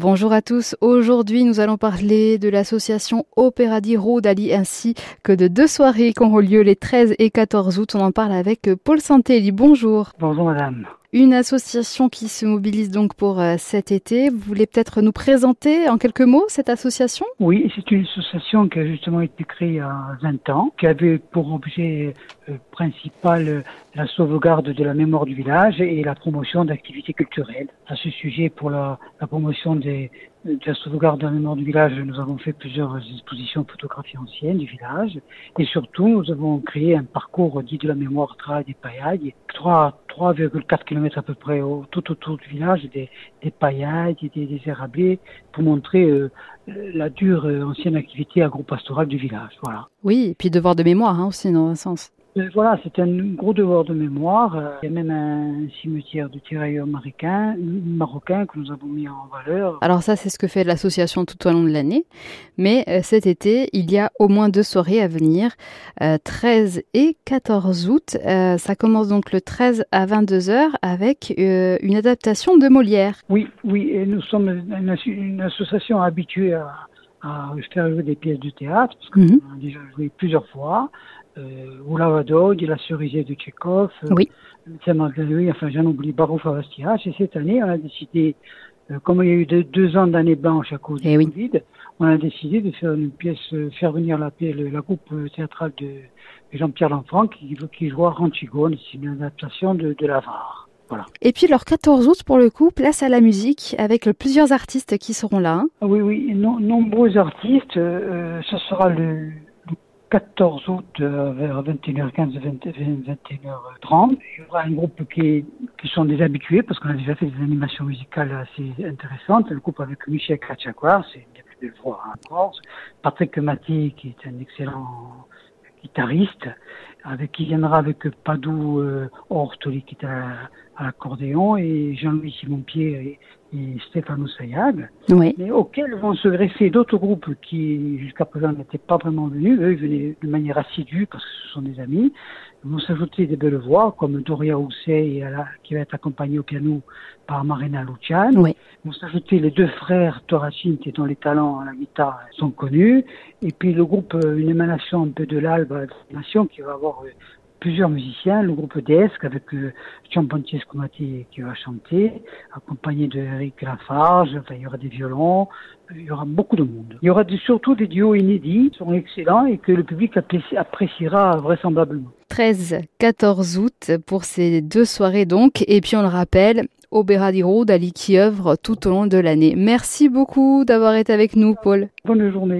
Bonjour 0.00 0.32
à 0.32 0.40
tous. 0.40 0.76
Aujourd'hui, 0.80 1.44
nous 1.44 1.60
allons 1.60 1.76
parler 1.76 2.38
de 2.38 2.48
l'association 2.48 3.26
Opéra 3.36 3.82
di 3.82 3.98
Rodali 3.98 4.50
ainsi 4.50 4.94
que 5.22 5.30
de 5.30 5.46
deux 5.46 5.66
soirées 5.66 6.14
qui 6.14 6.22
auront 6.22 6.38
lieu 6.38 6.62
les 6.62 6.74
13 6.74 7.16
et 7.18 7.28
14 7.28 7.78
août. 7.78 7.94
On 7.94 8.00
en 8.00 8.10
parle 8.10 8.32
avec 8.32 8.70
Paul 8.82 8.98
Santelli. 8.98 9.52
Bonjour. 9.52 10.12
Bonjour 10.18 10.46
madame. 10.46 10.86
Une 11.12 11.34
association 11.34 12.08
qui 12.08 12.28
se 12.28 12.46
mobilise 12.46 12.88
donc 12.88 13.14
pour 13.14 13.40
euh, 13.40 13.56
cet 13.58 13.90
été. 13.90 14.30
Vous 14.30 14.38
voulez 14.38 14.68
peut-être 14.68 15.02
nous 15.02 15.10
présenter 15.10 15.88
en 15.88 15.98
quelques 15.98 16.20
mots 16.20 16.44
cette 16.46 16.68
association? 16.68 17.26
Oui, 17.40 17.68
c'est 17.74 17.90
une 17.90 18.04
association 18.04 18.68
qui 18.68 18.78
a 18.78 18.86
justement 18.86 19.20
été 19.20 19.42
créée 19.42 19.70
il 19.70 19.74
y 19.74 19.80
a 19.80 20.16
20 20.22 20.48
ans, 20.50 20.72
qui 20.78 20.86
avait 20.86 21.18
pour 21.18 21.52
objet 21.52 22.14
euh, 22.48 22.52
principal 22.70 23.48
euh, 23.48 23.62
la 23.96 24.06
sauvegarde 24.06 24.72
de 24.72 24.84
la 24.84 24.94
mémoire 24.94 25.24
du 25.24 25.34
village 25.34 25.80
et 25.80 26.04
la 26.04 26.14
promotion 26.14 26.64
d'activités 26.64 27.12
culturelles. 27.12 27.66
À 27.88 27.96
ce 27.96 28.08
sujet, 28.10 28.48
pour 28.48 28.70
la, 28.70 29.00
promotion 29.28 29.74
de 29.74 30.08
la 30.44 30.74
sauvegarde 30.74 31.18
de 31.18 31.26
la 31.26 31.32
mémoire 31.32 31.56
du 31.56 31.64
village, 31.64 31.92
nous 31.98 32.20
avons 32.20 32.38
fait 32.38 32.52
plusieurs 32.52 32.96
expositions 33.12 33.66
photographies 33.68 34.16
anciennes 34.16 34.58
du 34.58 34.66
village 34.66 35.18
et 35.58 35.64
surtout 35.64 36.06
nous 36.06 36.30
avons 36.30 36.60
créé 36.60 36.96
un 36.96 37.02
parcours 37.02 37.64
dit 37.64 37.78
de 37.78 37.88
la 37.88 37.96
mémoire 37.96 38.36
travail 38.36 38.64
des 38.64 38.74
paillades, 38.74 39.22
3,4 40.20 40.84
km 40.84 41.16
à 41.18 41.22
peu 41.22 41.34
près 41.34 41.60
tout 41.90 42.10
autour 42.10 42.36
du 42.36 42.48
village, 42.48 42.82
des, 42.92 43.08
des 43.42 43.50
paillades, 43.50 44.16
des, 44.34 44.46
des 44.46 45.18
pour 45.52 45.62
montrer 45.62 46.04
euh, 46.04 46.30
la 46.66 47.08
dure 47.08 47.46
euh, 47.46 47.62
ancienne 47.62 47.96
activité 47.96 48.42
agro-pastorale 48.42 49.06
du 49.06 49.16
village. 49.16 49.52
Voilà. 49.62 49.88
Oui, 50.04 50.28
et 50.32 50.34
puis 50.34 50.50
devoir 50.50 50.76
de 50.76 50.82
mémoire 50.82 51.18
hein, 51.18 51.28
aussi 51.28 51.50
dans 51.50 51.68
un 51.68 51.74
sens. 51.74 52.10
Euh, 52.36 52.48
voilà, 52.54 52.78
c'est 52.84 52.96
un 53.00 53.08
gros 53.34 53.52
devoir 53.52 53.84
de 53.84 53.92
mémoire. 53.92 54.56
Euh, 54.56 54.70
il 54.82 54.86
y 54.88 54.92
a 54.92 54.94
même 55.02 55.10
un 55.10 55.68
cimetière 55.82 56.30
de 56.30 56.38
tirailleurs 56.38 56.86
marocains, 56.86 57.56
marocains 57.58 58.46
que 58.46 58.56
nous 58.58 58.70
avons 58.70 58.86
mis 58.86 59.08
en 59.08 59.26
valeur. 59.32 59.78
Alors 59.80 60.02
ça, 60.02 60.14
c'est 60.14 60.28
ce 60.28 60.38
que 60.38 60.46
fait 60.46 60.62
l'association 60.62 61.24
tout 61.24 61.44
au 61.48 61.50
long 61.50 61.64
de 61.64 61.70
l'année. 61.70 62.04
Mais 62.56 62.84
euh, 62.88 63.00
cet 63.02 63.26
été, 63.26 63.68
il 63.72 63.90
y 63.90 63.98
a 63.98 64.12
au 64.20 64.28
moins 64.28 64.48
deux 64.48 64.62
soirées 64.62 65.00
à 65.02 65.08
venir, 65.08 65.50
euh, 66.02 66.18
13 66.22 66.82
et 66.94 67.16
14 67.24 67.88
août. 67.90 68.16
Ça 68.58 68.76
commence 68.76 69.08
donc 69.08 69.32
le 69.32 69.40
13 69.40 69.84
à 69.90 70.06
22h 70.06 70.68
avec 70.82 71.34
une 71.36 71.96
adaptation 71.96 72.56
de 72.56 72.68
Molière. 72.68 73.16
Oui, 73.28 73.48
oui, 73.64 73.90
et 73.90 74.06
nous 74.06 74.22
sommes 74.22 74.48
une, 74.48 74.96
une 75.06 75.40
association 75.40 76.00
habituée 76.00 76.54
à, 76.54 76.68
à 77.22 77.50
faire 77.74 77.90
jouer 77.90 78.02
des 78.02 78.14
pièces 78.16 78.38
de 78.40 78.50
théâtre, 78.50 78.94
parce 78.98 79.10
qu'on 79.10 79.20
Mhm. 79.20 79.40
a 79.56 79.60
déjà 79.60 79.80
joué 79.96 80.10
plusieurs 80.16 80.46
fois. 80.48 80.90
Euh, 81.38 81.78
Oula 81.86 82.22
Dog, 82.24 82.60
La 82.62 82.76
Cerisier 82.78 83.22
de 83.24 83.34
Tchekhov, 83.34 83.90
euh, 84.04 84.14
Oui. 84.16 84.28
Marguerite, 84.86 85.50
enfin 85.50 85.68
j'en 85.70 85.84
oublie, 85.84 86.12
Barouf 86.12 86.44
Avastiach. 86.46 87.06
Et 87.06 87.14
cette 87.16 87.36
année, 87.36 87.62
on 87.62 87.68
a 87.68 87.78
décidé, 87.78 88.34
euh, 88.90 88.98
comme 89.02 89.22
il 89.22 89.28
y 89.28 89.32
a 89.32 89.34
eu 89.34 89.46
deux, 89.46 89.96
ans 89.96 90.06
d'année 90.06 90.34
blanche 90.34 90.72
à 90.72 90.78
cause 90.78 91.00
Eh 91.04 91.12
du 91.12 91.18
oui. 91.18 91.26
Covid, 91.26 91.62
on 92.00 92.06
a 92.06 92.16
décidé 92.18 92.60
de 92.60 92.70
faire 92.72 92.92
une 92.94 93.10
pièce, 93.10 93.38
euh, 93.52 93.70
faire 93.78 93.92
venir 93.92 94.18
la, 94.18 94.30
la 94.40 94.80
groupe 94.80 95.00
euh, 95.12 95.28
théâtrale 95.34 95.72
de 95.80 95.88
Jean-Pierre 96.52 96.88
Lanfranc 96.90 97.28
qui, 97.28 97.56
qui 97.76 97.88
joue 97.90 98.06
à 98.06 98.10
Rantigone. 98.10 98.76
C'est 98.90 98.98
une 98.98 99.08
adaptation 99.08 99.74
de, 99.74 99.94
de 99.98 100.06
l'Avare. 100.06 100.68
Voilà. 100.88 101.06
Et 101.22 101.32
puis 101.32 101.46
leur 101.46 101.64
14 101.64 102.08
août, 102.08 102.24
pour 102.26 102.38
le 102.38 102.50
coup, 102.50 102.70
place 102.72 103.04
à 103.04 103.08
la 103.08 103.20
musique 103.20 103.76
avec 103.78 104.08
euh, 104.08 104.12
plusieurs 104.12 104.50
artistes 104.52 104.98
qui 104.98 105.14
seront 105.14 105.38
là. 105.38 105.54
hein. 105.54 105.68
Ah 105.80 105.86
Oui, 105.86 106.00
oui, 106.00 106.32
no- 106.34 106.58
nombreux 106.58 107.16
artistes. 107.16 107.76
euh, 107.76 108.40
ce 108.50 108.58
sera 108.58 108.88
le 108.88 109.30
14 110.10 110.68
août 110.68 110.84
euh, 111.00 111.32
vers 111.32 111.62
21h15, 111.62 112.38
20, 112.38 112.66
21h30. 113.06 114.18
Il 114.38 114.42
y 114.42 114.46
aura 114.48 114.62
un 114.62 114.72
groupe 114.72 115.08
qui, 115.12 115.44
qui 115.80 115.88
sont 115.88 116.04
des 116.04 116.20
habitués 116.20 116.62
parce 116.62 116.80
qu'on 116.80 116.90
a 116.90 116.94
déjà 116.94 117.14
fait 117.14 117.26
des 117.26 117.42
animations 117.42 117.84
musicales 117.84 118.32
assez 118.32 118.84
intéressantes. 118.84 119.48
Le 119.50 119.60
groupe 119.60 119.78
avec 119.80 120.06
Michel 120.08 120.40
Kachakwar, 120.40 121.04
c'est 121.12 121.20
une 121.20 121.32
des 121.34 121.42
plus 121.42 121.56
belles 121.60 121.74
voix 121.82 122.02
en 122.06 122.28
Corse. 122.28 122.60
Patrick 123.02 123.38
Maté, 123.38 123.94
qui 123.96 124.08
est 124.08 124.28
un 124.28 124.40
excellent 124.40 125.26
guitariste, 125.82 126.48
avec 127.04 127.30
qui 127.32 127.46
viendra 127.46 127.78
avec 127.78 128.08
Padou 128.24 128.80
euh, 128.80 129.08
Ortoli, 129.30 129.82
qui 129.82 129.96
est 130.00 130.04
à, 130.04 130.50
à 130.80 130.84
l'accordéon, 130.84 131.56
et 131.56 131.94
Jean-Louis 131.94 132.34
Simonpied 132.40 133.18
et, 133.52 133.56
et 133.56 133.76
Stéphano 133.90 134.26
Sayag 134.26 134.88
Oui. 135.10 135.34
mais 135.36 135.50
auxquels 135.50 135.94
vont 135.96 136.14
se 136.14 136.28
greffer 136.28 136.70
d'autres 136.70 136.96
groupes 136.96 137.34
qui 137.42 137.98
jusqu'à 137.98 138.24
présent 138.24 138.52
n'étaient 138.52 138.78
pas 138.78 138.96
vraiment 138.96 139.26
venus. 139.26 139.60
Eux, 139.60 139.72
ils 139.72 139.78
venaient 139.78 140.16
de 140.22 140.28
manière 140.28 140.56
assidue 140.56 141.06
parce 141.06 141.22
que 141.22 141.30
ce 141.30 141.48
sont 141.52 141.62
des 141.62 141.78
amis. 141.80 142.12
Ils 142.64 142.70
vont 142.70 142.78
s'ajouter 142.78 143.26
des 143.26 143.36
belles 143.36 143.56
voix 143.56 143.94
comme 143.98 144.22
Doria 144.22 144.58
Housset 144.58 145.22
qui 145.64 145.74
va 145.74 145.80
être 145.80 145.94
accompagnée 145.94 146.38
au 146.38 146.42
piano 146.42 146.80
par 147.26 147.44
Marina 147.44 147.82
Lucian. 147.84 148.32
Oui. 148.36 148.56
Ils 148.84 148.88
vont 148.88 148.94
s'ajouter 148.94 149.38
les 149.38 149.50
deux 149.50 149.68
frères 149.68 150.22
Toracine 150.26 150.78
qui 150.78 150.92
dont 150.92 151.04
les 151.04 151.16
talents 151.16 151.60
à 151.60 151.66
la 151.66 151.72
guitare 151.72 152.20
sont 152.32 152.50
connus. 152.50 153.04
Et 153.42 153.52
puis 153.52 153.74
le 153.74 153.84
groupe, 153.84 154.14
euh, 154.14 154.36
une 154.36 154.48
émanation 154.48 155.02
un 155.02 155.08
peu 155.08 155.26
de 155.26 155.38
l'Albe, 155.38 155.86
qui 156.50 156.60
va 156.60 156.72
avoir 156.72 157.02
euh, 157.04 157.10
plusieurs 157.60 157.88
musiciens, 157.88 158.42
le 158.42 158.52
groupe 158.52 158.78
Desk 158.78 159.22
avec 159.24 159.42
euh, 159.54 159.72
Scomati 160.12 161.26
qui 161.30 161.40
va 161.42 161.54
chanter, 161.54 162.22
accompagné 162.54 163.06
de 163.06 163.20
Eric 163.20 163.62
Lafarge, 163.62 164.30
enfin, 164.40 164.54
il 164.56 164.62
y 164.62 164.66
aura 164.66 164.78
des 164.78 164.88
violons, 164.88 165.46
il 165.94 166.02
y 166.02 166.10
aura 166.10 166.24
beaucoup 166.24 166.56
de 166.56 166.62
monde. 166.62 166.98
Il 167.02 167.06
y 167.06 167.10
aura 167.10 167.24
surtout 167.44 167.74
des 167.74 167.86
duos 167.86 168.14
inédits, 168.14 168.70
qui 168.70 168.78
sont 168.78 168.92
excellents 168.92 169.46
et 169.46 169.58
que 169.58 169.72
le 169.72 169.84
public 169.84 170.16
appréci- 170.16 170.56
appréciera 170.56 171.36
vraisemblablement. 171.36 172.10
13-14 172.30 173.58
août 173.58 173.92
pour 174.06 174.24
ces 174.24 174.60
deux 174.60 174.84
soirées 174.84 175.26
donc. 175.26 175.62
Et 175.68 175.80
puis 175.80 175.96
on 175.96 176.02
le 176.02 176.08
rappelle, 176.08 176.66
Opéra 176.92 177.30
di 177.30 177.42
Rodali 177.44 177.92
qui 177.92 178.18
œuvre 178.18 178.56
tout 178.56 178.88
au 178.88 178.90
long 178.90 179.06
de 179.06 179.16
l'année. 179.16 179.54
Merci 179.56 180.08
beaucoup 180.08 180.64
d'avoir 180.64 180.96
été 180.96 181.12
avec 181.12 181.36
nous, 181.36 181.54
Paul. 181.54 181.88
Bonne 182.04 182.32
journée. 182.32 182.58